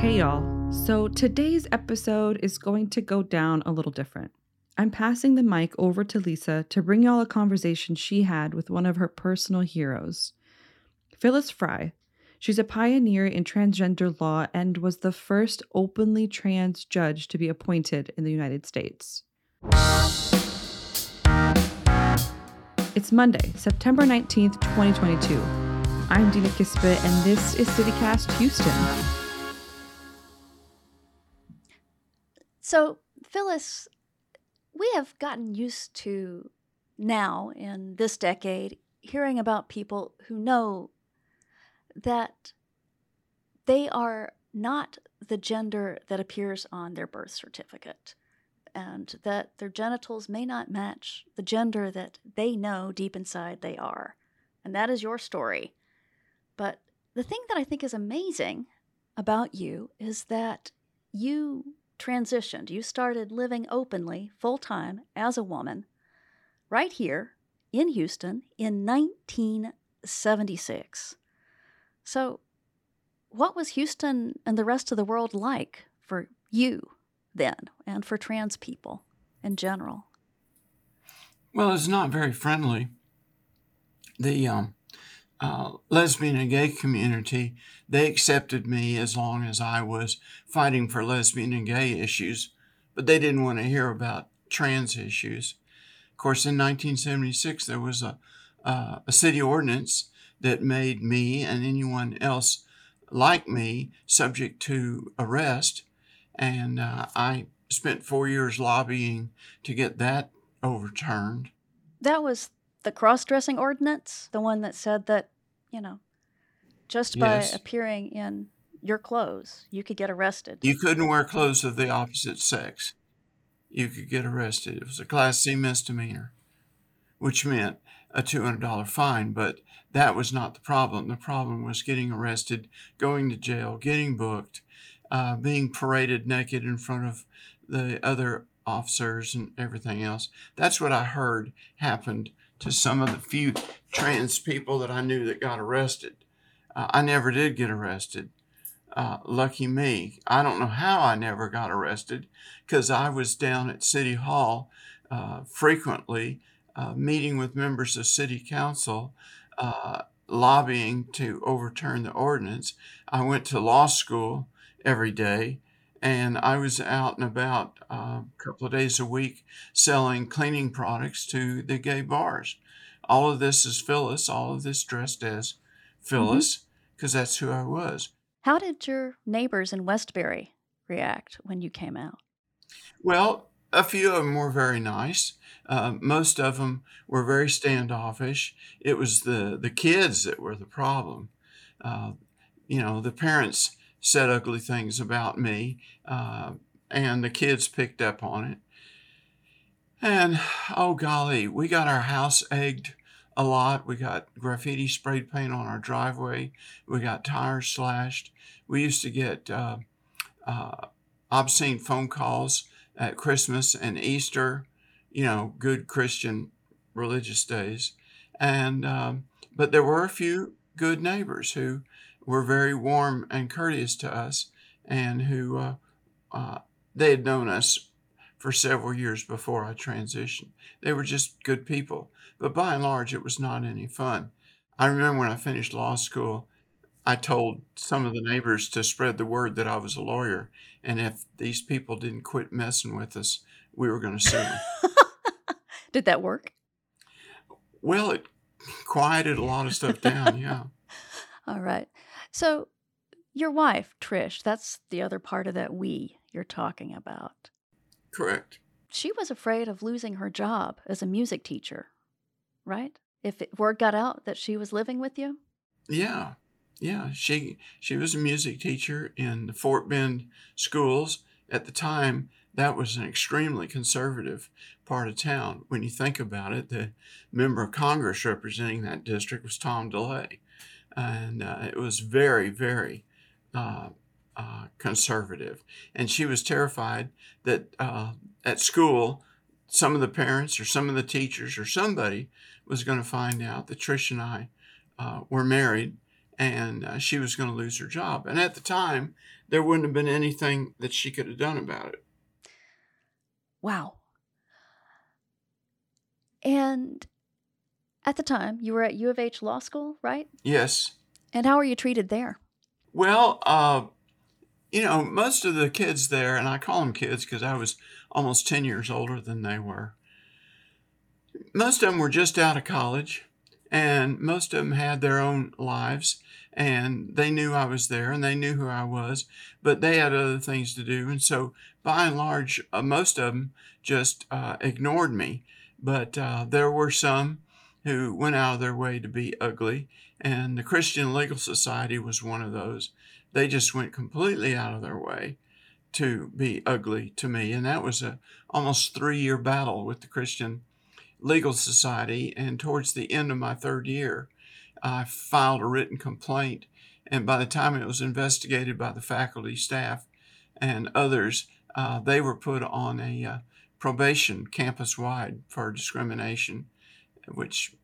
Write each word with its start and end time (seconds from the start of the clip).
Hey, 0.00 0.16
y'all. 0.16 0.72
So 0.72 1.08
today's 1.08 1.66
episode 1.70 2.40
is 2.42 2.56
going 2.56 2.88
to 2.88 3.02
go 3.02 3.22
down 3.22 3.62
a 3.66 3.70
little 3.70 3.92
different. 3.92 4.30
I'm 4.78 4.90
passing 4.90 5.34
the 5.34 5.42
mic 5.42 5.74
over 5.78 6.04
to 6.04 6.18
Lisa 6.18 6.64
to 6.70 6.82
bring 6.82 7.02
y'all 7.02 7.20
a 7.20 7.26
conversation 7.26 7.94
she 7.94 8.22
had 8.22 8.54
with 8.54 8.70
one 8.70 8.86
of 8.86 8.96
her 8.96 9.08
personal 9.08 9.60
heroes, 9.60 10.32
Phyllis 11.18 11.50
Frye. 11.50 11.92
She's 12.38 12.58
a 12.58 12.64
pioneer 12.64 13.26
in 13.26 13.44
transgender 13.44 14.18
law 14.18 14.46
and 14.54 14.78
was 14.78 15.00
the 15.00 15.12
first 15.12 15.62
openly 15.74 16.26
trans 16.26 16.86
judge 16.86 17.28
to 17.28 17.36
be 17.36 17.50
appointed 17.50 18.10
in 18.16 18.24
the 18.24 18.32
United 18.32 18.64
States. 18.64 19.24
It's 22.94 23.12
Monday, 23.12 23.52
September 23.54 24.04
19th, 24.04 24.58
2022. 24.62 25.38
I'm 26.08 26.30
Dina 26.30 26.48
Kesbeh, 26.48 27.04
and 27.04 27.22
this 27.24 27.54
is 27.56 27.68
CityCast 27.68 28.32
Houston. 28.38 29.19
So, 32.70 32.98
Phyllis, 33.24 33.88
we 34.72 34.88
have 34.94 35.18
gotten 35.18 35.56
used 35.56 35.92
to 36.04 36.52
now 36.96 37.50
in 37.56 37.96
this 37.96 38.16
decade 38.16 38.78
hearing 39.00 39.40
about 39.40 39.68
people 39.68 40.14
who 40.28 40.38
know 40.38 40.90
that 41.96 42.52
they 43.66 43.88
are 43.88 44.34
not 44.54 44.98
the 45.26 45.36
gender 45.36 45.98
that 46.06 46.20
appears 46.20 46.64
on 46.70 46.94
their 46.94 47.08
birth 47.08 47.32
certificate 47.32 48.14
and 48.72 49.16
that 49.24 49.58
their 49.58 49.68
genitals 49.68 50.28
may 50.28 50.46
not 50.46 50.70
match 50.70 51.24
the 51.34 51.42
gender 51.42 51.90
that 51.90 52.20
they 52.36 52.54
know 52.54 52.92
deep 52.92 53.16
inside 53.16 53.62
they 53.62 53.76
are. 53.78 54.14
And 54.64 54.76
that 54.76 54.90
is 54.90 55.02
your 55.02 55.18
story. 55.18 55.74
But 56.56 56.78
the 57.14 57.24
thing 57.24 57.40
that 57.48 57.58
I 57.58 57.64
think 57.64 57.82
is 57.82 57.94
amazing 57.94 58.66
about 59.16 59.56
you 59.56 59.90
is 59.98 60.26
that 60.26 60.70
you 61.12 61.74
transitioned. 62.00 62.70
You 62.70 62.82
started 62.82 63.30
living 63.30 63.68
openly, 63.70 64.32
full 64.38 64.58
time, 64.58 65.02
as 65.14 65.38
a 65.38 65.44
woman, 65.44 65.86
right 66.68 66.92
here 66.92 67.36
in 67.72 67.86
Houston 67.88 68.42
in 68.58 68.84
1976. 68.84 71.14
So, 72.02 72.40
what 73.28 73.54
was 73.54 73.68
Houston 73.68 74.40
and 74.44 74.58
the 74.58 74.64
rest 74.64 74.90
of 74.90 74.96
the 74.96 75.04
world 75.04 75.32
like 75.34 75.84
for 76.00 76.26
you 76.50 76.90
then 77.32 77.54
and 77.86 78.04
for 78.04 78.18
trans 78.18 78.56
people 78.56 79.04
in 79.42 79.54
general? 79.54 80.06
Well, 81.54 81.72
it's 81.72 81.86
not 81.86 82.10
very 82.10 82.32
friendly. 82.32 82.88
The 84.18 84.48
um, 84.48 84.74
uh, 85.40 85.72
lesbian 85.88 86.36
and 86.36 86.50
gay 86.50 86.68
community, 86.68 87.54
they 87.88 88.06
accepted 88.06 88.66
me 88.66 88.98
as 88.98 89.16
long 89.16 89.44
as 89.44 89.60
I 89.60 89.82
was 89.82 90.18
fighting 90.46 90.88
for 90.88 91.04
lesbian 91.04 91.52
and 91.52 91.66
gay 91.66 91.98
issues, 91.98 92.50
but 92.94 93.06
they 93.06 93.18
didn't 93.18 93.44
want 93.44 93.58
to 93.58 93.64
hear 93.64 93.90
about 93.90 94.28
trans 94.50 94.98
issues. 94.98 95.54
Of 96.12 96.18
course, 96.18 96.44
in 96.44 96.58
1976, 96.58 97.66
there 97.66 97.80
was 97.80 98.02
a, 98.02 98.18
uh, 98.64 98.98
a 99.06 99.12
city 99.12 99.40
ordinance 99.40 100.10
that 100.40 100.62
made 100.62 101.02
me 101.02 101.42
and 101.42 101.64
anyone 101.64 102.18
else 102.20 102.64
like 103.10 103.48
me 103.48 103.90
subject 104.06 104.60
to 104.62 105.12
arrest. 105.18 105.84
And 106.34 106.78
uh, 106.78 107.06
I 107.16 107.46
spent 107.68 108.04
four 108.04 108.28
years 108.28 108.58
lobbying 108.58 109.30
to 109.64 109.74
get 109.74 109.98
that 109.98 110.30
overturned. 110.62 111.50
That 112.00 112.22
was 112.22 112.50
the 112.82 112.92
cross 112.92 113.24
dressing 113.24 113.58
ordinance, 113.58 114.28
the 114.32 114.40
one 114.40 114.60
that 114.62 114.74
said 114.74 115.06
that, 115.06 115.30
you 115.70 115.80
know, 115.80 116.00
just 116.88 117.18
by 117.18 117.34
Yes. 117.36 117.54
appearing 117.54 118.08
in 118.08 118.48
your 118.82 118.98
clothes, 118.98 119.66
you 119.70 119.82
could 119.84 119.96
get 119.96 120.10
arrested. 120.10 120.58
You 120.62 120.76
couldn't 120.76 121.08
wear 121.08 121.24
clothes 121.24 121.64
of 121.64 121.76
the 121.76 121.88
opposite 121.90 122.38
sex. 122.38 122.94
You 123.70 123.88
could 123.88 124.08
get 124.08 124.24
arrested. 124.26 124.78
It 124.78 124.86
was 124.86 124.98
a 124.98 125.04
Class 125.04 125.40
C 125.40 125.54
misdemeanor, 125.54 126.32
which 127.18 127.46
meant 127.46 127.78
a 128.10 128.22
$200 128.22 128.88
fine, 128.88 129.32
but 129.32 129.60
that 129.92 130.16
was 130.16 130.32
not 130.32 130.54
the 130.54 130.60
problem. 130.60 131.08
The 131.08 131.16
problem 131.16 131.62
was 131.64 131.82
getting 131.82 132.10
arrested, 132.12 132.68
going 132.98 133.28
to 133.30 133.36
jail, 133.36 133.76
getting 133.76 134.16
booked, 134.16 134.62
uh, 135.10 135.36
being 135.36 135.70
paraded 135.72 136.26
naked 136.26 136.64
in 136.64 136.78
front 136.78 137.06
of 137.06 137.24
the 137.68 138.04
other 138.04 138.46
officers 138.66 139.34
and 139.34 139.52
everything 139.56 140.02
else. 140.02 140.28
That's 140.56 140.80
what 140.80 140.92
I 140.92 141.04
heard 141.04 141.52
happened 141.76 142.30
to 142.60 142.70
some 142.70 143.02
of 143.02 143.10
the 143.10 143.18
few 143.18 143.52
trans 143.92 144.38
people 144.38 144.78
that 144.78 144.90
I 144.90 145.00
knew 145.00 145.24
that 145.26 145.40
got 145.40 145.58
arrested. 145.58 146.16
Uh, 146.74 146.86
I 146.90 147.02
never 147.02 147.30
did 147.30 147.56
get 147.56 147.70
arrested. 147.70 148.30
Uh, 148.92 149.18
lucky 149.24 149.66
me. 149.66 150.20
I 150.26 150.42
don't 150.42 150.58
know 150.58 150.66
how 150.66 151.00
I 151.00 151.14
never 151.14 151.48
got 151.48 151.70
arrested 151.70 152.26
because 152.66 152.90
I 152.90 153.08
was 153.08 153.34
down 153.34 153.70
at 153.70 153.84
City 153.84 154.14
Hall 154.14 154.70
uh, 155.10 155.42
frequently, 155.44 156.40
uh, 156.76 156.94
meeting 156.94 157.36
with 157.36 157.56
members 157.56 157.96
of 157.96 158.06
City 158.06 158.38
Council, 158.38 159.12
uh, 159.58 160.02
lobbying 160.28 161.06
to 161.12 161.42
overturn 161.44 162.02
the 162.02 162.12
ordinance. 162.12 162.74
I 163.08 163.22
went 163.22 163.44
to 163.46 163.60
law 163.60 163.86
school 163.86 164.48
every 164.84 165.10
day 165.10 165.58
and 166.02 166.38
I 166.38 166.56
was 166.56 166.80
out 166.80 167.18
and 167.18 167.26
about 167.26 167.78
uh, 167.90 168.22
a 168.22 168.26
couple 168.38 168.66
of 168.66 168.72
days 168.72 168.98
a 168.98 169.04
week 169.04 169.44
selling 169.72 170.26
cleaning 170.26 170.70
products 170.70 171.26
to 171.28 171.62
the 171.62 171.78
gay 171.78 172.02
bars. 172.02 172.56
All 173.08 173.30
of 173.30 173.38
this 173.38 173.66
is 173.66 173.80
Phyllis, 173.80 174.28
all 174.28 174.54
of 174.54 174.62
this 174.62 174.84
dressed 174.84 175.22
as 175.22 175.54
Phyllis 176.00 176.60
because 176.96 177.12
that's 177.12 177.38
who 177.38 177.50
I 177.50 177.64
was. 177.64 178.10
How 178.42 178.58
did 178.58 178.86
your 178.86 179.16
neighbors 179.26 179.72
in 179.72 179.84
Westbury 179.84 180.54
react 180.88 181.38
when 181.42 181.60
you 181.60 181.70
came 181.70 181.96
out? 181.96 182.18
Well, 183.02 183.50
a 183.72 183.84
few 183.84 184.10
of 184.10 184.24
them 184.24 184.34
were 184.34 184.50
very 184.50 184.80
nice. 184.80 185.34
Uh, 185.68 185.94
most 186.00 186.40
of 186.40 186.58
them 186.58 186.82
were 187.06 187.24
very 187.24 187.48
standoffish. 187.48 188.54
It 188.80 188.98
was 188.98 189.20
the, 189.20 189.58
the 189.60 189.70
kids 189.70 190.24
that 190.24 190.40
were 190.40 190.54
the 190.56 190.66
problem. 190.66 191.28
Uh, 191.80 192.12
you 192.66 192.80
know, 192.80 193.00
the 193.00 193.12
parents 193.12 193.76
said 194.00 194.30
ugly 194.30 194.58
things 194.58 195.00
about 195.00 195.38
me, 195.38 195.78
uh, 196.06 196.52
and 196.90 197.22
the 197.22 197.30
kids 197.30 197.68
picked 197.68 198.00
up 198.00 198.22
on 198.22 198.44
it. 198.44 198.58
And 200.02 200.40
oh 200.76 200.94
golly, 200.94 201.46
we 201.46 201.68
got 201.68 201.88
our 201.88 202.00
house 202.00 202.42
egged 202.50 202.94
a 203.36 203.44
lot. 203.44 203.86
We 203.86 203.96
got 203.96 204.28
graffiti 204.38 204.88
sprayed 204.88 205.30
paint 205.30 205.52
on 205.52 205.66
our 205.66 205.78
driveway. 205.78 206.52
We 206.86 207.00
got 207.00 207.24
tires 207.24 207.68
slashed. 207.68 208.32
We 208.66 208.82
used 208.82 209.02
to 209.02 209.10
get 209.10 209.50
uh, 209.50 209.78
uh, 210.46 210.86
obscene 211.30 211.78
phone 211.78 212.08
calls 212.08 212.64
at 212.96 213.16
Christmas 213.16 213.74
and 213.74 213.98
Easter, 213.98 214.66
you 215.10 215.24
know, 215.24 215.54
good 215.58 215.86
Christian 215.86 216.50
religious 216.94 217.44
days. 217.44 217.92
And, 218.38 218.84
um, 218.84 219.24
but 219.54 219.72
there 219.72 219.82
were 219.82 220.04
a 220.04 220.08
few 220.08 220.54
good 220.76 221.02
neighbors 221.02 221.52
who 221.52 221.82
were 222.30 222.42
very 222.42 222.74
warm 222.74 223.26
and 223.30 223.50
courteous 223.50 223.96
to 223.96 224.14
us 224.14 224.50
and 224.84 225.22
who, 225.22 225.56
uh, 225.56 225.74
uh, 226.32 226.58
they 226.94 227.10
had 227.10 227.24
known 227.24 227.48
us 227.48 227.90
for 228.38 228.52
several 228.52 228.94
years 228.94 229.24
before 229.24 229.64
I 229.64 229.74
transitioned. 229.74 230.50
They 230.82 230.92
were 230.92 231.04
just 231.04 231.42
good 231.44 231.66
people. 231.66 232.10
But 232.38 232.54
by 232.54 232.74
and 232.74 232.82
large, 232.82 233.12
it 233.12 233.22
was 233.22 233.38
not 233.38 233.64
any 233.64 233.86
fun. 233.86 234.30
I 234.78 234.86
remember 234.86 235.20
when 235.20 235.30
I 235.30 235.36
finished 235.36 235.74
law 235.74 235.94
school, 235.94 236.48
I 237.04 237.16
told 237.16 237.60
some 237.76 238.06
of 238.06 238.14
the 238.14 238.22
neighbors 238.22 238.68
to 238.70 238.82
spread 238.82 239.18
the 239.18 239.26
word 239.26 239.56
that 239.56 239.68
I 239.68 239.76
was 239.76 239.96
a 239.96 240.02
lawyer. 240.02 240.50
And 240.82 240.98
if 240.98 241.24
these 241.36 241.60
people 241.60 241.96
didn't 241.96 242.22
quit 242.22 242.52
messing 242.52 242.96
with 242.96 243.16
us, 243.16 243.40
we 243.74 243.88
were 243.88 244.00
going 244.00 244.16
to 244.16 244.24
sue 244.24 244.38
them. 244.38 244.58
Did 245.92 246.06
that 246.06 246.22
work? 246.22 246.52
well, 247.82 248.10
it 248.10 248.26
quieted 248.86 249.38
a 249.38 249.44
lot 249.44 249.66
of 249.66 249.74
stuff 249.74 250.00
down. 250.00 250.38
Yeah. 250.38 250.64
All 251.46 251.60
right. 251.60 251.88
So, 252.32 252.68
your 253.32 253.50
wife, 253.50 253.94
Trish, 254.00 254.42
that's 254.42 254.80
the 254.90 255.02
other 255.02 255.18
part 255.18 255.46
of 255.46 255.54
that 255.54 255.72
we 255.72 256.18
you're 256.32 256.44
talking 256.44 256.94
about. 256.94 257.50
Correct. 258.10 258.58
She 258.88 259.12
was 259.12 259.30
afraid 259.30 259.68
of 259.68 259.82
losing 259.82 260.16
her 260.16 260.30
job 260.30 260.80
as 260.86 261.02
a 261.02 261.06
music 261.06 261.44
teacher, 261.44 261.88
right? 262.64 262.98
If 263.22 263.40
it, 263.40 263.58
word 263.58 263.78
got 263.78 263.94
out 263.94 264.24
that 264.24 264.36
she 264.36 264.56
was 264.56 264.72
living 264.72 264.98
with 264.98 265.18
you? 265.18 265.38
Yeah. 265.88 266.34
Yeah. 266.80 267.10
She 267.12 267.58
she 267.78 267.96
was 267.96 268.14
a 268.14 268.18
music 268.18 268.60
teacher 268.60 269.12
in 269.16 269.46
the 269.46 269.52
Fort 269.52 269.88
Bend 269.88 270.26
schools. 270.56 271.20
At 271.50 271.66
the 271.66 271.72
time, 271.72 272.30
that 272.54 272.76
was 272.76 272.96
an 272.96 273.04
extremely 273.04 273.66
conservative 273.66 274.50
part 274.84 275.08
of 275.08 275.16
town. 275.16 275.64
When 275.68 275.82
you 275.82 275.90
think 275.90 276.18
about 276.18 276.52
it, 276.52 276.68
the 276.68 276.92
member 277.32 277.62
of 277.62 277.72
Congress 277.72 278.24
representing 278.24 278.82
that 278.82 279.04
district 279.04 279.44
was 279.44 279.58
Tom 279.58 279.90
DeLay. 279.90 280.40
And 280.96 281.42
uh, 281.42 281.58
it 281.68 281.76
was 281.76 282.00
very, 282.00 282.50
very 282.50 283.04
uh, 283.54 283.90
uh, 284.36 284.66
conservative. 284.78 285.64
And 285.94 286.10
she 286.10 286.26
was 286.26 286.42
terrified 286.42 287.10
that 287.44 287.74
uh, 287.78 288.12
at 288.44 288.60
school, 288.60 289.22
some 289.66 289.94
of 289.94 290.00
the 290.00 290.08
parents 290.08 290.58
or 290.58 290.64
some 290.64 290.88
of 290.88 290.94
the 290.94 291.02
teachers 291.02 291.56
or 291.58 291.64
somebody 291.64 292.28
was 292.66 292.84
going 292.84 292.98
to 292.98 293.04
find 293.04 293.42
out 293.42 293.66
that 293.68 293.78
Trish 293.78 294.10
and 294.10 294.20
I 294.20 294.48
uh, 294.98 295.20
were 295.28 295.44
married 295.44 295.96
and 296.38 296.84
uh, 296.84 296.98
she 296.98 297.18
was 297.18 297.36
going 297.36 297.50
to 297.50 297.54
lose 297.54 297.78
her 297.78 297.86
job. 297.86 298.26
And 298.26 298.40
at 298.40 298.54
the 298.54 298.60
time, 298.60 299.14
there 299.48 299.62
wouldn't 299.62 299.84
have 299.84 299.92
been 299.92 300.08
anything 300.08 300.74
that 300.78 300.94
she 300.94 301.10
could 301.10 301.26
have 301.26 301.36
done 301.36 301.58
about 301.58 301.94
it. 301.94 302.04
Wow. 303.60 303.98
And 306.42 307.06
at 308.04 308.16
the 308.16 308.22
time, 308.22 308.58
you 308.60 308.72
were 308.72 308.82
at 308.82 308.94
U 308.94 309.10
of 309.10 309.18
H 309.18 309.42
Law 309.42 309.58
School, 309.58 309.96
right? 310.02 310.28
Yes. 310.42 310.92
And 311.32 311.46
how 311.46 311.56
were 311.56 311.64
you 311.64 311.76
treated 311.76 312.08
there? 312.08 312.38
Well, 312.92 313.38
uh, 313.46 313.84
you 314.72 314.82
know, 314.82 315.04
most 315.04 315.44
of 315.44 315.54
the 315.54 315.70
kids 315.70 316.08
there, 316.08 316.36
and 316.36 316.48
I 316.48 316.58
call 316.58 316.80
them 316.80 316.92
kids 316.92 317.24
because 317.24 317.42
I 317.42 317.54
was 317.54 317.76
almost 318.10 318.48
10 318.48 318.64
years 318.64 318.90
older 318.90 319.20
than 319.20 319.42
they 319.42 319.58
were, 319.58 319.94
most 321.54 321.82
of 321.82 321.90
them 321.90 321.98
were 321.98 322.08
just 322.08 322.38
out 322.38 322.56
of 322.56 322.64
college, 322.64 323.24
and 323.70 324.18
most 324.18 324.52
of 324.52 324.58
them 324.58 324.72
had 324.72 325.00
their 325.00 325.20
own 325.20 325.52
lives, 325.58 326.20
and 326.52 327.14
they 327.14 327.30
knew 327.30 327.52
I 327.54 327.64
was 327.64 327.88
there 327.88 328.10
and 328.10 328.22
they 328.22 328.34
knew 328.34 328.54
who 328.54 328.68
I 328.68 328.84
was, 328.84 329.26
but 329.62 329.80
they 329.80 329.98
had 329.98 330.12
other 330.12 330.38
things 330.38 330.74
to 330.74 330.82
do. 330.82 331.08
And 331.08 331.22
so, 331.22 331.54
by 331.82 332.06
and 332.06 332.16
large, 332.16 332.60
uh, 332.72 332.82
most 332.82 333.18
of 333.18 333.26
them 333.26 333.52
just 333.82 334.26
uh, 334.30 334.56
ignored 334.60 335.14
me. 335.14 335.44
But 335.82 336.18
uh, 336.18 336.44
there 336.48 336.70
were 336.70 336.90
some 336.90 337.38
who 337.84 338.14
went 338.14 338.36
out 338.36 338.54
of 338.54 338.60
their 338.60 338.74
way 338.74 338.98
to 338.98 339.08
be 339.08 339.34
ugly, 339.40 339.88
and 340.20 340.56
the 340.58 340.62
Christian 340.62 341.14
Legal 341.14 341.38
Society 341.38 341.98
was 341.98 342.22
one 342.22 342.42
of 342.42 342.52
those. 342.52 342.90
They 343.32 343.48
just 343.48 343.74
went 343.74 343.92
completely 343.92 344.54
out 344.54 344.74
of 344.74 344.82
their 344.82 344.98
way 344.98 345.38
to 345.92 346.30
be 346.36 346.62
ugly 346.66 347.12
to 347.16 347.28
me, 347.28 347.52
and 347.52 347.64
that 347.66 347.82
was 347.82 348.02
a 348.02 348.18
almost 348.48 348.94
three 348.94 349.20
year 349.20 349.38
battle 349.38 349.84
with 349.84 350.00
the 350.00 350.06
Christian 350.06 350.62
Legal 351.20 351.52
Society. 351.52 352.34
And 352.36 352.58
towards 352.58 352.92
the 352.92 353.10
end 353.12 353.30
of 353.30 353.38
my 353.38 353.54
third 353.54 353.86
year, 353.86 354.28
I 354.82 355.04
filed 355.04 355.60
a 355.60 355.66
written 355.66 355.96
complaint, 355.96 356.66
and 357.06 357.26
by 357.26 357.38
the 357.38 357.46
time 357.46 357.74
it 357.74 357.86
was 357.86 358.00
investigated 358.00 358.78
by 358.78 358.92
the 358.92 359.00
faculty, 359.00 359.56
staff, 359.56 360.06
and 360.60 360.90
others, 360.94 361.46
uh, 361.74 362.00
they 362.00 362.20
were 362.20 362.36
put 362.36 362.62
on 362.62 363.00
a 363.00 363.24
uh, 363.24 363.38
probation 363.78 364.46
campus 364.46 364.98
wide 364.98 365.40
for 365.48 365.72
discrimination, 365.72 366.66
which 367.34 367.74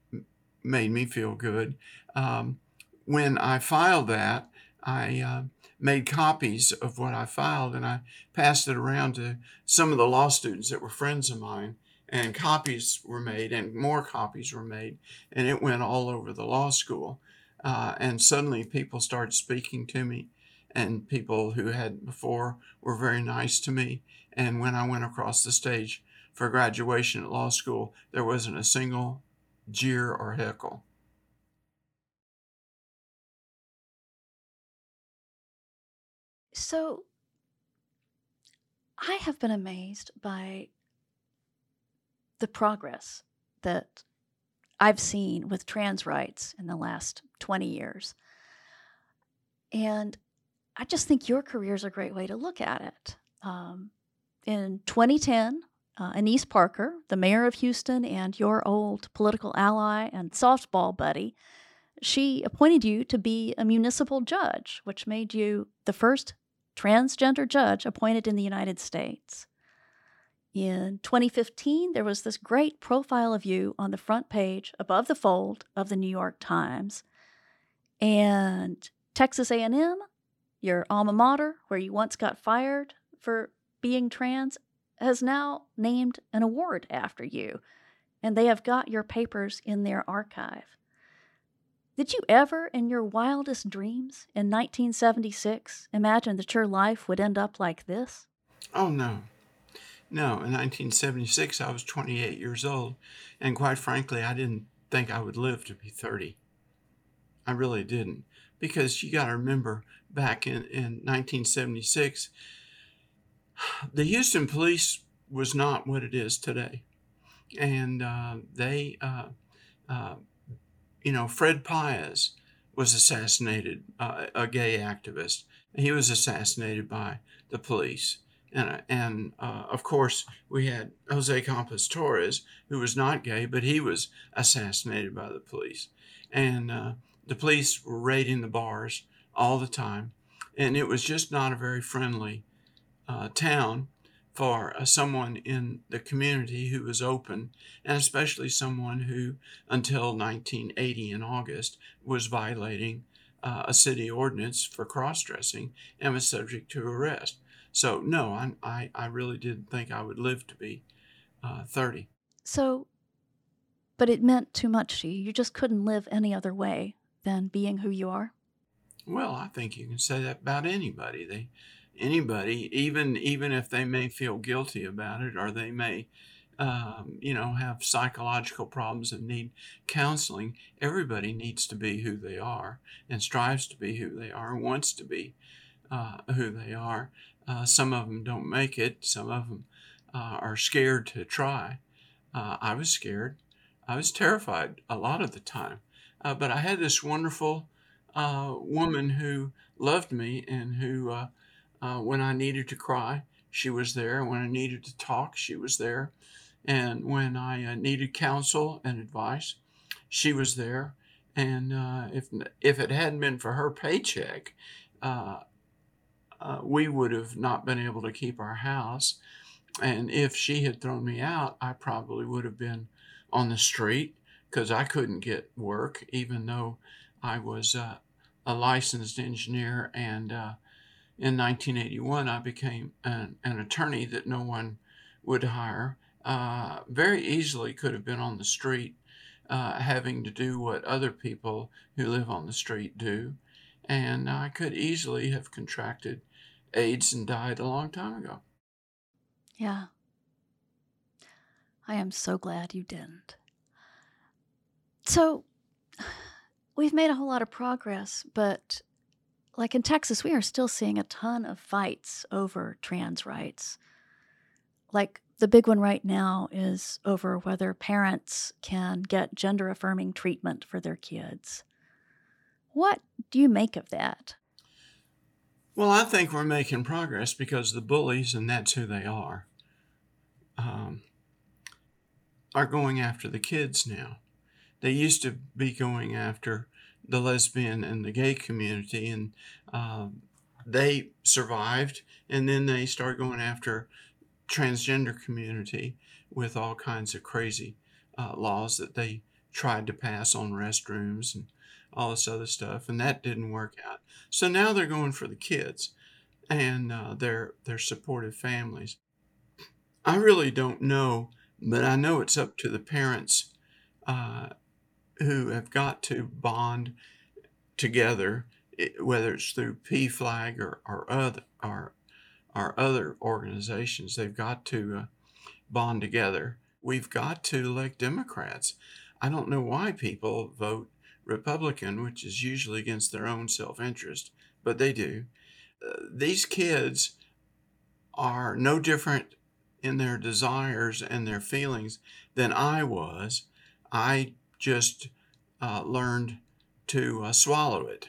made 0.62 0.90
me 0.90 1.04
feel 1.04 1.34
good. 1.34 1.76
Um, 2.14 2.58
when 3.04 3.38
I 3.38 3.58
filed 3.58 4.08
that, 4.08 4.48
I 4.82 5.20
uh, 5.20 5.42
made 5.78 6.06
copies 6.06 6.72
of 6.72 6.98
what 6.98 7.14
I 7.14 7.24
filed 7.24 7.74
and 7.74 7.84
I 7.84 8.00
passed 8.32 8.68
it 8.68 8.76
around 8.76 9.14
to 9.14 9.36
some 9.64 9.92
of 9.92 9.98
the 9.98 10.06
law 10.06 10.28
students 10.28 10.70
that 10.70 10.82
were 10.82 10.88
friends 10.88 11.30
of 11.30 11.40
mine. 11.40 11.76
And 12.08 12.36
copies 12.36 13.00
were 13.04 13.18
made, 13.18 13.52
and 13.52 13.74
more 13.74 14.00
copies 14.00 14.52
were 14.52 14.62
made, 14.62 14.98
and 15.32 15.48
it 15.48 15.60
went 15.60 15.82
all 15.82 16.08
over 16.08 16.32
the 16.32 16.44
law 16.44 16.70
school. 16.70 17.18
Uh, 17.64 17.96
and 17.98 18.22
suddenly 18.22 18.62
people 18.62 19.00
started 19.00 19.32
speaking 19.32 19.88
to 19.88 20.04
me, 20.04 20.28
and 20.70 21.08
people 21.08 21.54
who 21.54 21.72
had 21.72 22.06
before 22.06 22.58
were 22.80 22.96
very 22.96 23.22
nice 23.22 23.58
to 23.58 23.72
me. 23.72 24.02
And 24.32 24.60
when 24.60 24.76
I 24.76 24.86
went 24.86 25.02
across 25.02 25.42
the 25.42 25.50
stage 25.50 26.04
for 26.32 26.48
graduation 26.48 27.24
at 27.24 27.32
law 27.32 27.48
school, 27.48 27.92
there 28.12 28.24
wasn't 28.24 28.58
a 28.58 28.62
single 28.62 29.22
jeer 29.70 30.12
or 30.12 30.34
heckle. 30.34 30.82
So, 36.52 37.04
I 38.98 39.14
have 39.22 39.38
been 39.38 39.50
amazed 39.50 40.10
by 40.20 40.68
the 42.38 42.48
progress 42.48 43.22
that 43.62 44.04
I've 44.80 45.00
seen 45.00 45.48
with 45.48 45.66
trans 45.66 46.06
rights 46.06 46.54
in 46.58 46.66
the 46.66 46.76
last 46.76 47.22
20 47.40 47.66
years. 47.66 48.14
And 49.72 50.16
I 50.76 50.84
just 50.84 51.08
think 51.08 51.28
your 51.28 51.42
career 51.42 51.74
is 51.74 51.84
a 51.84 51.90
great 51.90 52.14
way 52.14 52.26
to 52.26 52.36
look 52.36 52.60
at 52.60 52.82
it. 52.82 53.16
Um, 53.42 53.90
in 54.46 54.80
2010, 54.86 55.60
uh, 55.98 56.12
Annise 56.14 56.44
Parker, 56.44 56.94
the 57.08 57.16
mayor 57.16 57.46
of 57.46 57.54
Houston 57.54 58.04
and 58.04 58.38
your 58.38 58.66
old 58.66 59.12
political 59.14 59.52
ally 59.56 60.10
and 60.12 60.32
softball 60.32 60.96
buddy, 60.96 61.34
she 62.02 62.42
appointed 62.42 62.84
you 62.84 63.04
to 63.04 63.18
be 63.18 63.54
a 63.56 63.64
municipal 63.64 64.20
judge, 64.20 64.80
which 64.84 65.06
made 65.06 65.32
you 65.32 65.68
the 65.86 65.92
first 65.92 66.34
transgender 66.76 67.48
judge 67.48 67.86
appointed 67.86 68.26
in 68.26 68.36
the 68.36 68.42
United 68.42 68.78
States. 68.78 69.46
In 70.54 71.00
2015, 71.02 71.92
there 71.92 72.04
was 72.04 72.22
this 72.22 72.38
great 72.38 72.80
profile 72.80 73.34
of 73.34 73.44
you 73.44 73.74
on 73.78 73.90
the 73.90 73.98
front 73.98 74.28
page 74.28 74.72
above 74.78 75.06
the 75.06 75.14
fold 75.14 75.64
of 75.74 75.88
the 75.88 75.96
New 75.96 76.08
York 76.08 76.36
Times. 76.40 77.02
And 78.00 78.88
Texas 79.14 79.50
A&M, 79.50 79.98
your 80.60 80.86
alma 80.88 81.12
mater, 81.12 81.56
where 81.68 81.78
you 81.78 81.92
once 81.92 82.16
got 82.16 82.38
fired 82.38 82.94
for 83.20 83.50
being 83.82 84.08
trans, 84.08 84.56
has 84.96 85.22
now 85.22 85.62
named 85.76 86.20
an 86.32 86.42
award 86.42 86.86
after 86.90 87.24
you, 87.24 87.60
and 88.22 88.36
they 88.36 88.46
have 88.46 88.64
got 88.64 88.88
your 88.88 89.02
papers 89.02 89.60
in 89.64 89.84
their 89.84 90.08
archive. 90.08 90.76
Did 91.96 92.12
you 92.12 92.20
ever, 92.28 92.66
in 92.68 92.88
your 92.88 93.02
wildest 93.02 93.70
dreams 93.70 94.26
in 94.34 94.50
1976, 94.50 95.88
imagine 95.92 96.36
that 96.36 96.52
your 96.52 96.66
life 96.66 97.08
would 97.08 97.20
end 97.20 97.38
up 97.38 97.58
like 97.58 97.86
this? 97.86 98.26
Oh, 98.74 98.90
no. 98.90 99.20
No, 100.10 100.24
in 100.34 100.52
1976, 100.52 101.60
I 101.60 101.70
was 101.70 101.82
28 101.82 102.38
years 102.38 102.64
old, 102.64 102.96
and 103.40 103.56
quite 103.56 103.78
frankly, 103.78 104.22
I 104.22 104.34
didn't 104.34 104.66
think 104.90 105.10
I 105.10 105.20
would 105.20 105.36
live 105.36 105.64
to 105.64 105.74
be 105.74 105.88
30. 105.88 106.36
I 107.46 107.52
really 107.52 107.82
didn't. 107.82 108.24
Because 108.58 109.02
you 109.02 109.10
got 109.10 109.26
to 109.26 109.32
remember, 109.32 109.82
back 110.10 110.46
in, 110.46 110.64
in 110.64 111.00
1976, 111.04 112.30
the 113.92 114.04
Houston 114.04 114.46
police 114.46 115.00
was 115.30 115.54
not 115.54 115.86
what 115.86 116.02
it 116.02 116.14
is 116.14 116.38
today. 116.38 116.82
And 117.58 118.02
uh, 118.02 118.36
they, 118.54 118.98
uh, 119.00 119.28
uh, 119.88 120.16
you 121.02 121.12
know, 121.12 121.28
Fred 121.28 121.64
Paez 121.64 122.32
was 122.74 122.94
assassinated, 122.94 123.84
uh, 123.98 124.26
a 124.34 124.46
gay 124.46 124.78
activist. 124.78 125.44
He 125.74 125.92
was 125.92 126.10
assassinated 126.10 126.88
by 126.88 127.20
the 127.50 127.58
police. 127.58 128.18
And, 128.52 128.82
and 128.88 129.32
uh, 129.38 129.64
of 129.70 129.82
course, 129.82 130.24
we 130.48 130.66
had 130.66 130.92
Jose 131.10 131.40
Campos 131.42 131.88
Torres, 131.88 132.42
who 132.68 132.78
was 132.78 132.96
not 132.96 133.24
gay, 133.24 133.46
but 133.46 133.62
he 133.62 133.80
was 133.80 134.08
assassinated 134.32 135.14
by 135.14 135.28
the 135.28 135.40
police. 135.40 135.88
And 136.32 136.70
uh, 136.70 136.92
the 137.26 137.34
police 137.34 137.84
were 137.84 137.98
raiding 137.98 138.40
the 138.40 138.48
bars 138.48 139.04
all 139.34 139.58
the 139.58 139.66
time. 139.66 140.12
And 140.56 140.76
it 140.76 140.88
was 140.88 141.02
just 141.02 141.30
not 141.30 141.52
a 141.52 141.56
very 141.56 141.82
friendly 141.82 142.44
uh, 143.08 143.28
town 143.34 143.88
for 144.34 144.76
uh, 144.76 144.84
someone 144.84 145.36
in 145.36 145.80
the 145.88 145.98
community 145.98 146.68
who 146.68 146.82
was 146.82 147.00
open, 147.00 147.50
and 147.84 147.96
especially 147.96 148.48
someone 148.48 149.00
who, 149.00 149.36
until 149.68 150.16
1980 150.16 151.10
in 151.10 151.22
August, 151.22 151.78
was 152.04 152.26
violating 152.26 153.04
uh, 153.42 153.64
a 153.66 153.74
city 153.74 154.10
ordinance 154.10 154.64
for 154.64 154.84
cross 154.84 155.22
dressing 155.22 155.72
and 156.00 156.12
was 156.12 156.26
subject 156.26 156.70
to 156.72 156.86
arrest. 156.86 157.36
So, 157.72 158.00
no, 158.00 158.32
I, 158.32 158.52
I, 158.62 158.90
I 158.94 159.06
really 159.06 159.38
didn't 159.38 159.70
think 159.70 159.90
I 159.90 160.02
would 160.02 160.18
live 160.18 160.46
to 160.48 160.54
be 160.54 160.82
uh, 161.42 161.64
30. 161.64 162.08
So, 162.44 162.86
but 163.96 164.10
it 164.10 164.22
meant 164.22 164.52
too 164.52 164.68
much 164.68 165.00
to 165.00 165.08
you. 165.08 165.22
You 165.22 165.32
just 165.32 165.54
couldn't 165.54 165.84
live 165.84 166.08
any 166.10 166.34
other 166.34 166.52
way 166.52 166.96
than 167.24 167.48
being 167.48 167.78
who 167.78 167.90
you 167.90 168.08
are? 168.08 168.32
Well, 169.06 169.32
I 169.32 169.48
think 169.48 169.76
you 169.76 169.86
can 169.86 169.98
say 169.98 170.22
that 170.22 170.40
about 170.42 170.66
anybody. 170.66 171.26
They 171.26 171.48
anybody, 171.98 172.68
even 172.72 173.16
even 173.16 173.52
if 173.52 173.68
they 173.68 173.84
may 173.84 174.08
feel 174.08 174.38
guilty 174.38 174.84
about 174.84 175.20
it 175.22 175.36
or 175.36 175.50
they 175.50 175.70
may, 175.70 176.06
um, 176.58 177.18
you 177.20 177.34
know, 177.34 177.54
have 177.54 177.82
psychological 177.82 178.66
problems 178.66 179.12
and 179.12 179.26
need 179.26 179.50
counseling. 179.86 180.56
Everybody 180.80 181.32
needs 181.32 181.66
to 181.68 181.74
be 181.74 182.02
who 182.02 182.16
they 182.16 182.38
are 182.38 182.80
and 183.08 183.22
strives 183.22 183.66
to 183.68 183.76
be 183.76 183.96
who 183.96 184.18
they 184.18 184.30
are 184.30 184.54
and 184.54 184.62
wants 184.62 184.92
to 184.94 185.04
be 185.04 185.34
uh, 185.90 186.18
who 186.34 186.50
they 186.50 186.72
are. 186.74 187.10
Uh, 187.48 187.64
some 187.64 187.92
of 187.92 188.06
them 188.06 188.24
don't 188.24 188.48
make 188.48 188.78
it. 188.78 188.98
Some 189.00 189.30
of 189.30 189.48
them 189.48 189.64
uh, 190.14 190.38
are 190.40 190.56
scared 190.56 191.06
to 191.08 191.24
try. 191.24 191.78
Uh, 192.34 192.56
I 192.60 192.74
was 192.74 192.90
scared. 192.90 193.36
I 193.88 193.96
was 193.96 194.10
terrified 194.10 194.80
a 194.90 194.98
lot 194.98 195.22
of 195.22 195.30
the 195.30 195.40
time. 195.40 195.80
Uh, 196.24 196.34
but 196.34 196.50
I 196.50 196.56
had 196.56 196.80
this 196.80 197.02
wonderful 197.04 197.68
uh, 198.14 198.54
woman 198.58 199.10
who 199.10 199.52
loved 199.78 200.10
me 200.10 200.44
and 200.48 200.76
who 200.76 201.14
uh, 201.82 201.98
when 201.98 202.20
I 202.20 202.32
needed 202.32 202.68
to 202.68 202.76
cry, 202.76 203.22
she 203.50 203.70
was 203.70 203.94
there. 203.94 204.24
When 204.24 204.40
I 204.40 204.48
needed 204.48 204.84
to 204.84 204.96
talk, 204.96 205.36
she 205.36 205.56
was 205.56 205.78
there. 205.78 206.12
And 206.64 207.04
when 207.04 207.36
I 207.36 207.64
uh, 207.64 207.74
needed 207.74 208.12
counsel 208.12 208.80
and 208.84 208.98
advice, 208.98 209.54
she 210.08 210.32
was 210.32 210.56
there. 210.56 210.94
And 211.34 211.72
uh, 211.72 212.08
if 212.12 212.28
if 212.60 212.80
it 212.80 212.90
hadn't 212.90 213.20
been 213.20 213.38
for 213.38 213.52
her 213.52 213.70
paycheck, 213.70 214.54
uh, 215.02 215.40
uh, 216.40 216.58
we 216.62 216.88
would 216.88 217.12
have 217.12 217.36
not 217.36 217.64
been 217.64 217.78
able 217.78 218.02
to 218.02 218.12
keep 218.12 218.40
our 218.40 218.54
house. 218.54 219.16
And 219.80 220.10
if 220.10 220.34
she 220.34 220.62
had 220.62 220.80
thrown 220.80 221.04
me 221.04 221.20
out, 221.20 221.56
I 221.60 221.72
probably 221.74 222.24
would 222.24 222.44
have 222.44 222.58
been 222.58 222.88
on 223.32 223.50
the 223.50 223.58
street 223.58 224.16
because 224.50 224.70
I 224.70 224.84
couldn't 224.84 225.20
get 225.20 225.50
work, 225.56 226.04
even 226.10 226.46
though 226.46 226.78
I 227.22 227.38
was 227.38 227.74
uh, 227.74 227.96
a 228.46 228.54
licensed 228.54 229.18
engineer, 229.18 229.90
and 229.92 230.32
in 231.18 231.36
1981, 231.36 232.28
I 232.28 232.38
became 232.38 232.92
an, 233.02 233.36
an, 233.42 233.58
attorney 233.58 234.04
that 234.06 234.26
no 234.26 234.42
one 234.42 234.78
would 235.22 235.44
hire. 235.44 235.96
Uh, 236.24 236.80
very 236.88 237.22
easily 237.22 237.72
could 237.72 237.94
have 237.94 238.04
been 238.04 238.20
on 238.20 238.36
the 238.36 238.44
street, 238.44 238.96
uh, 239.48 239.80
having 239.80 240.24
to 240.24 240.30
do 240.30 240.58
what 240.58 240.84
other 240.84 241.10
people 241.10 241.70
who 241.96 242.06
live 242.06 242.28
on 242.28 242.46
the 242.46 242.52
street 242.52 242.98
do. 242.98 243.34
And 243.88 244.28
I 244.28 244.50
could 244.50 244.74
easily 244.74 245.30
have 245.30 245.50
contracted 245.50 246.20
AIDS 246.74 247.12
and 247.12 247.26
died 247.26 247.58
a 247.58 247.66
long 247.66 247.90
time 247.90 248.22
ago. 248.22 248.40
Yeah. 249.56 249.86
I 251.88 251.94
am 251.94 252.10
so 252.10 252.36
glad 252.36 252.74
you 252.74 252.82
didn't. 252.82 253.36
So, 255.06 255.44
we've 256.76 256.92
made 256.92 257.10
a 257.10 257.14
whole 257.14 257.28
lot 257.28 257.42
of 257.42 257.50
progress, 257.50 258.26
but 258.34 258.82
like 259.56 259.74
in 259.74 259.82
Texas, 259.82 260.22
we 260.22 260.34
are 260.34 260.42
still 260.42 260.68
seeing 260.68 260.98
a 260.98 261.04
ton 261.04 261.44
of 261.44 261.58
fights 261.58 262.26
over 262.30 262.76
trans 262.82 263.24
rights. 263.24 263.78
Like 264.92 265.20
the 265.38 265.48
big 265.48 265.66
one 265.66 265.80
right 265.80 266.04
now 266.04 266.48
is 266.52 267.00
over 267.04 267.38
whether 267.38 267.74
parents 267.74 268.52
can 268.62 269.02
get 269.02 269.34
gender 269.34 269.68
affirming 269.68 270.12
treatment 270.12 270.64
for 270.68 270.80
their 270.80 270.96
kids. 270.96 271.64
What 272.72 273.00
do 273.30 273.38
you 273.38 273.48
make 273.48 273.76
of 273.76 273.88
that? 273.90 274.36
Well, 275.74 275.90
I 275.90 276.04
think 276.04 276.32
we're 276.32 276.44
making 276.44 276.84
progress 276.84 277.34
because 277.34 277.72
the 277.72 277.82
bullies, 277.82 278.34
and 278.34 278.48
that's 278.48 278.72
who 278.72 278.86
they 278.86 279.04
are, 279.04 279.46
um, 280.56 281.02
are 282.54 282.66
going 282.66 282.98
after 282.98 283.28
the 283.28 283.38
kids 283.38 283.86
now. 283.86 284.18
They 284.80 284.90
used 284.90 285.22
to 285.22 285.36
be 285.54 285.72
going 285.72 286.14
after 286.14 286.68
the 287.08 287.20
lesbian 287.20 287.84
and 287.84 288.04
the 288.04 288.12
gay 288.12 288.34
community, 288.34 289.08
and 289.08 289.32
uh, 289.72 290.08
they 290.64 291.10
survived. 291.22 292.02
And 292.28 292.48
then 292.48 292.66
they 292.66 292.86
started 292.86 293.18
going 293.18 293.40
after 293.40 293.88
transgender 294.48 295.14
community 295.24 295.96
with 296.30 296.56
all 296.56 296.74
kinds 296.74 297.14
of 297.14 297.22
crazy 297.22 297.76
uh, 298.18 298.32
laws 298.36 298.76
that 298.76 298.94
they 298.94 299.22
tried 299.52 299.86
to 299.86 299.92
pass 299.92 300.34
on 300.34 300.52
restrooms 300.52 301.34
and 301.34 301.46
all 301.92 302.10
this 302.10 302.28
other 302.28 302.46
stuff, 302.46 302.88
and 302.88 303.00
that 303.00 303.22
didn't 303.22 303.50
work 303.50 303.74
out. 303.88 304.00
So 304.28 304.48
now 304.48 304.72
they're 304.72 304.86
going 304.86 305.12
for 305.12 305.26
the 305.26 305.34
kids 305.34 305.92
and 306.50 306.92
uh, 306.92 307.14
their 307.14 307.54
their 307.64 307.78
supportive 307.78 308.34
families. 308.34 308.96
I 310.04 310.16
really 310.16 310.50
don't 310.50 310.82
know, 310.82 311.30
but 311.60 311.84
I 311.84 311.96
know 311.96 312.20
it's 312.20 312.36
up 312.36 312.56
to 312.58 312.68
the 312.68 312.78
parents 312.78 313.52
uh, 314.06 314.50
who 315.18 315.48
have 315.48 315.70
got 315.70 316.02
to 316.04 316.24
bond 316.24 316.94
together, 317.76 318.46
whether 319.00 319.34
it's 319.34 319.52
through 319.52 319.76
PFLAG 319.88 320.58
or, 320.58 320.80
or 320.86 321.10
other 321.10 321.42
or, 321.62 321.92
or 322.54 322.78
other 322.78 323.16
organizations. 323.20 324.16
They've 324.16 324.36
got 324.36 324.64
to 324.66 324.96
uh, 324.96 325.04
bond 325.70 326.00
together. 326.00 326.58
We've 326.82 327.10
got 327.10 327.42
to 327.44 327.58
elect 327.58 327.98
Democrats. 327.98 328.74
I 329.20 329.28
don't 329.28 329.48
know 329.48 329.60
why 329.60 329.92
people 329.92 330.52
vote 330.58 330.88
Republican, 331.24 332.02
which 332.04 332.24
is 332.24 332.42
usually 332.42 332.80
against 332.80 333.12
their 333.12 333.26
own 333.26 333.48
self 333.48 333.80
interest, 333.80 334.30
but 334.62 334.78
they 334.78 334.92
do. 334.92 335.24
Uh, 335.86 335.96
these 336.12 336.44
kids 336.44 337.12
are 338.14 338.56
no 338.56 338.78
different 338.78 339.34
in 339.82 339.96
their 339.98 340.16
desires 340.18 341.02
and 341.02 341.26
their 341.26 341.40
feelings 341.40 341.98
than 342.34 342.52
I 342.52 342.82
was. 342.82 343.44
I 343.92 344.34
just 344.58 345.08
uh, 345.60 345.82
learned 345.84 346.38
to 346.88 347.22
uh, 347.24 347.32
swallow 347.32 347.86
it. 347.86 348.08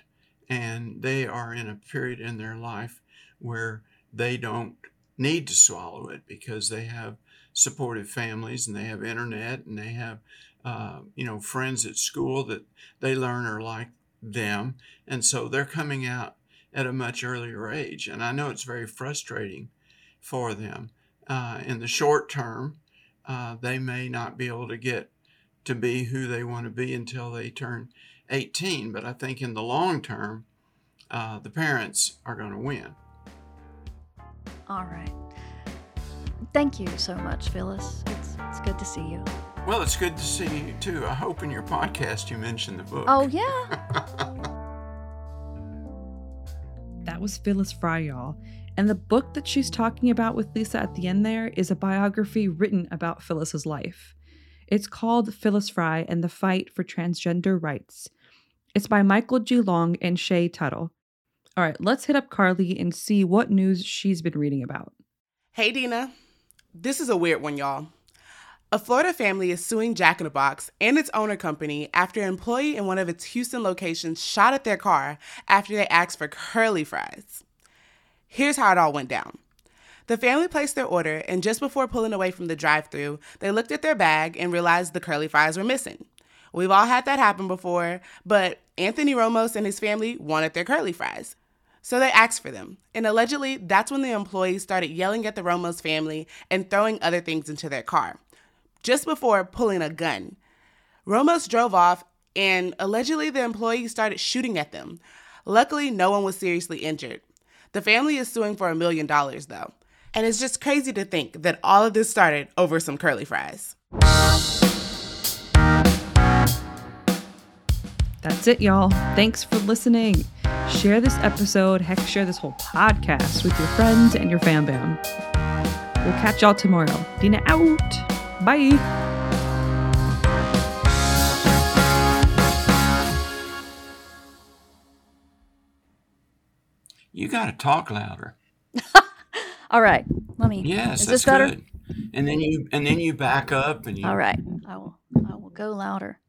And 0.50 1.02
they 1.02 1.28
are 1.28 1.54
in 1.54 1.70
a 1.70 1.76
period 1.76 2.20
in 2.20 2.38
their 2.38 2.56
life 2.56 3.02
where 3.40 3.84
they 4.14 4.38
don't 4.38 4.76
need 5.18 5.48
to 5.48 5.54
swallow 5.54 6.08
it 6.10 6.22
because 6.28 6.70
they 6.70 6.86
have 6.86 7.18
supportive 7.54 8.08
families 8.08 8.68
and 8.68 8.76
they 8.76 8.84
have 8.84 9.04
internet 9.04 9.66
and 9.66 9.78
they 9.78 9.90
have 9.90 10.20
uh, 10.64 11.00
you 11.16 11.26
know 11.26 11.40
friends 11.40 11.86
at 11.86 11.98
school 11.98 12.44
that 12.44 12.64
they 13.00 13.16
learn 13.16 13.46
are 13.46 13.62
like 13.62 13.90
them. 14.22 14.76
And 15.08 15.24
so 15.24 15.48
they're 15.48 15.66
coming 15.66 16.06
out 16.06 16.36
at 16.74 16.86
a 16.86 16.94
much 16.94 17.24
earlier 17.24 17.72
age. 17.72 18.08
And 18.08 18.24
i 18.24 18.32
know 18.32 18.50
it's 18.50 18.64
very 18.64 18.88
frustrating 18.88 19.70
for 20.20 20.54
them. 20.54 20.92
Uh, 21.28 21.62
in 21.66 21.80
the 21.80 21.88
short 21.88 22.30
term 22.30 22.78
uh, 23.28 23.58
they 23.60 23.78
may 23.78 24.08
not 24.08 24.38
be 24.38 24.48
able 24.48 24.68
to 24.68 24.78
get 24.78 25.10
to 25.68 25.76
be 25.76 26.06
who 26.06 26.28
they 26.28 26.44
want 26.44 26.66
to 26.66 26.70
be 26.70 26.94
until 26.94 27.30
they 27.30 27.50
turn 27.50 27.90
18. 28.30 28.92
But 28.92 29.04
I 29.04 29.14
think 29.14 29.42
in 29.42 29.54
the 29.54 29.62
long 29.62 30.02
term, 30.02 30.46
uh, 31.12 31.40
the 31.40 31.50
parents 31.50 32.20
are 32.26 32.36
going 32.36 32.52
to 32.52 32.58
win. 32.58 32.96
All 34.70 34.86
right. 34.86 35.12
Thank 36.54 36.80
you 36.80 36.88
so 36.98 37.16
much, 37.16 37.50
Phyllis. 37.50 38.04
It's, 38.08 38.38
it's 38.48 38.62
good 38.62 38.80
to 38.80 38.86
see 38.86 39.02
you. 39.02 39.24
Well, 39.68 39.82
it's 39.82 39.98
good 39.98 40.16
to 40.16 40.24
see 40.24 40.46
you 40.46 40.74
too. 40.80 41.06
I 41.06 41.14
hope 41.14 41.44
in 41.44 41.52
your 41.52 41.64
podcast 41.64 42.30
you 42.30 42.38
mentioned 42.38 42.80
the 42.80 42.84
book. 42.84 43.06
Oh, 43.10 43.28
yeah. 43.28 43.68
that 47.04 47.20
was 47.20 47.38
Phyllis 47.38 47.74
Frye, 47.74 48.00
y'all. 48.00 48.38
And 48.78 48.90
the 48.90 48.96
book 48.96 49.34
that 49.34 49.46
she's 49.46 49.70
talking 49.70 50.12
about 50.12 50.36
with 50.36 50.48
Lisa 50.56 50.80
at 50.80 50.96
the 50.96 51.08
end 51.08 51.26
there 51.26 51.50
is 51.50 51.72
a 51.72 51.76
biography 51.76 52.48
written 52.48 52.88
about 52.92 53.22
Phyllis's 53.22 53.66
life. 53.66 54.17
It's 54.68 54.88
called 54.88 55.34
Phyllis 55.34 55.70
Frye 55.70 56.06
and 56.10 56.22
the 56.24 56.30
Fight 56.30 56.70
for 56.70 56.84
Transgender 56.84 57.62
Rights. 57.62 58.10
It's 58.76 58.88
by 58.88 59.02
Michael 59.02 59.40
G. 59.40 59.62
Long 59.62 59.96
and 60.02 60.20
Shea 60.20 60.50
Tuttle. 60.50 60.92
All 61.56 61.64
right, 61.64 61.80
let's 61.80 62.06
hit 62.06 62.18
up 62.18 62.30
Carly 62.30 62.78
and 62.78 62.94
see 62.94 63.24
what 63.24 63.50
news 63.50 63.86
she's 63.86 64.22
been 64.22 64.38
reading 64.38 64.62
about. 64.62 64.94
Hey, 65.54 65.72
Dina. 65.72 66.12
This 66.74 67.00
is 67.00 67.10
a 67.10 67.18
weird 67.18 67.42
one, 67.42 67.58
y'all. 67.58 67.88
A 68.70 68.78
Florida 68.78 69.14
family 69.14 69.52
is 69.52 69.66
suing 69.66 69.96
Jack 69.96 70.20
in 70.20 70.26
the 70.26 70.30
Box 70.30 70.70
and 70.82 70.98
its 70.98 71.10
owner 71.14 71.38
company 71.38 71.90
after 71.94 72.22
an 72.22 72.28
employee 72.28 72.76
in 72.76 72.86
one 72.86 72.98
of 72.98 73.08
its 73.08 73.24
Houston 73.24 73.64
locations 73.64 74.22
shot 74.22 74.54
at 74.54 74.66
their 74.66 74.76
car 74.76 75.18
after 75.48 75.74
they 75.74 75.88
asked 75.88 76.18
for 76.18 76.28
curly 76.28 76.84
fries. 76.84 77.46
Here's 78.28 78.58
how 78.58 78.74
it 78.74 78.78
all 78.78 78.92
went 78.92 79.08
down. 79.08 79.38
The 80.08 80.18
family 80.18 80.48
placed 80.48 80.76
their 80.76 80.86
order, 80.86 81.18
and 81.28 81.44
just 81.44 81.60
before 81.60 81.88
pulling 81.88 82.14
away 82.14 82.32
from 82.32 82.48
the 82.48 82.56
drive 82.56 82.88
through, 82.88 83.20
they 83.40 83.52
looked 83.52 83.72
at 83.72 83.82
their 83.82 83.96
bag 83.96 84.38
and 84.40 84.52
realized 84.54 84.94
the 84.94 85.02
curly 85.02 85.28
fries 85.28 85.58
were 85.58 85.64
missing. 85.66 86.06
We've 86.54 86.72
all 86.72 86.86
had 86.86 87.06
that 87.06 87.20
happen 87.20 87.48
before, 87.48 88.00
but 88.26 88.60
Anthony 88.78 89.14
Ramos 89.14 89.56
and 89.56 89.66
his 89.66 89.80
family 89.80 90.16
wanted 90.18 90.54
their 90.54 90.64
curly 90.64 90.94
fries. 90.94 91.36
So 91.82 92.00
they 92.00 92.10
asked 92.12 92.42
for 92.42 92.52
them, 92.52 92.78
and 92.94 93.06
allegedly, 93.06 93.58
that's 93.58 93.92
when 93.92 94.02
the 94.02 94.12
employees 94.12 94.64
started 94.64 94.92
yelling 94.92 95.26
at 95.26 95.36
the 95.36 95.44
Ramos 95.44 95.82
family 95.82 96.28
and 96.50 96.70
throwing 96.70 97.02
other 97.02 97.22
things 97.22 97.50
into 97.50 97.70
their 97.70 97.84
car, 97.84 98.20
just 98.84 99.06
before 99.06 99.44
pulling 99.44 99.82
a 99.82 99.90
gun. 99.90 100.38
Ramos 101.06 101.48
drove 101.48 101.74
off, 101.74 102.04
and 102.36 102.74
allegedly, 102.80 103.30
the 103.30 103.44
employees 103.44 103.92
started 103.92 104.20
shooting 104.20 104.58
at 104.58 104.72
them. 104.72 105.00
Luckily, 105.46 105.92
no 105.92 106.12
one 106.12 106.24
was 106.24 106.38
seriously 106.38 106.80
injured. 106.80 107.22
The 107.74 107.82
family 107.82 108.18
is 108.18 108.30
suing 108.30 108.56
for 108.56 108.70
a 108.70 108.76
million 108.76 109.06
dollars, 109.06 109.48
though. 109.48 109.74
And 110.18 110.26
it's 110.26 110.40
just 110.40 110.60
crazy 110.62 110.92
to 110.94 111.06
think 111.06 111.44
that 111.44 111.60
all 111.64 111.86
of 111.86 111.94
this 111.94 112.10
started 112.10 112.48
over 112.58 112.80
some 112.80 112.98
curly 112.98 113.24
fries. 113.24 113.76
That's 118.24 118.48
it, 118.48 118.60
y'all. 118.60 118.90
Thanks 119.16 119.44
for 119.44 119.58
listening. 119.58 120.26
Share 120.72 121.00
this 121.00 121.14
episode, 121.20 121.82
heck, 121.82 122.00
share 122.00 122.26
this 122.26 122.40
whole 122.40 122.54
podcast 122.54 123.44
with 123.44 123.56
your 123.60 123.68
friends 123.68 124.16
and 124.16 124.32
your 124.32 124.40
fam 124.40 124.66
bam. 124.66 124.98
We'll 126.04 126.20
catch 126.20 126.42
y'all 126.42 126.56
tomorrow. 126.56 127.06
Dina 127.20 127.40
out. 127.46 127.78
Bye. 128.44 128.74
You 137.12 137.28
got 137.28 137.46
to 137.46 137.52
talk 137.52 137.92
louder. 137.92 138.36
All 139.70 139.82
right. 139.82 140.06
Let 140.38 140.50
me. 140.50 140.62
Yes, 140.66 141.02
is 141.02 141.08
that's 141.08 141.24
this 141.24 141.26
better? 141.26 141.50
good. 141.50 141.64
And 142.14 142.28
then 142.28 142.40
you 142.40 142.68
and 142.72 142.86
then 142.86 143.00
you 143.00 143.14
back 143.14 143.52
up 143.52 143.86
and 143.88 143.98
you. 143.98 144.08
All 144.08 144.16
right. 144.16 144.40
I 144.68 144.78
will. 144.78 144.98
I 145.30 145.36
will 145.36 145.50
go 145.50 145.72
louder. 145.72 146.20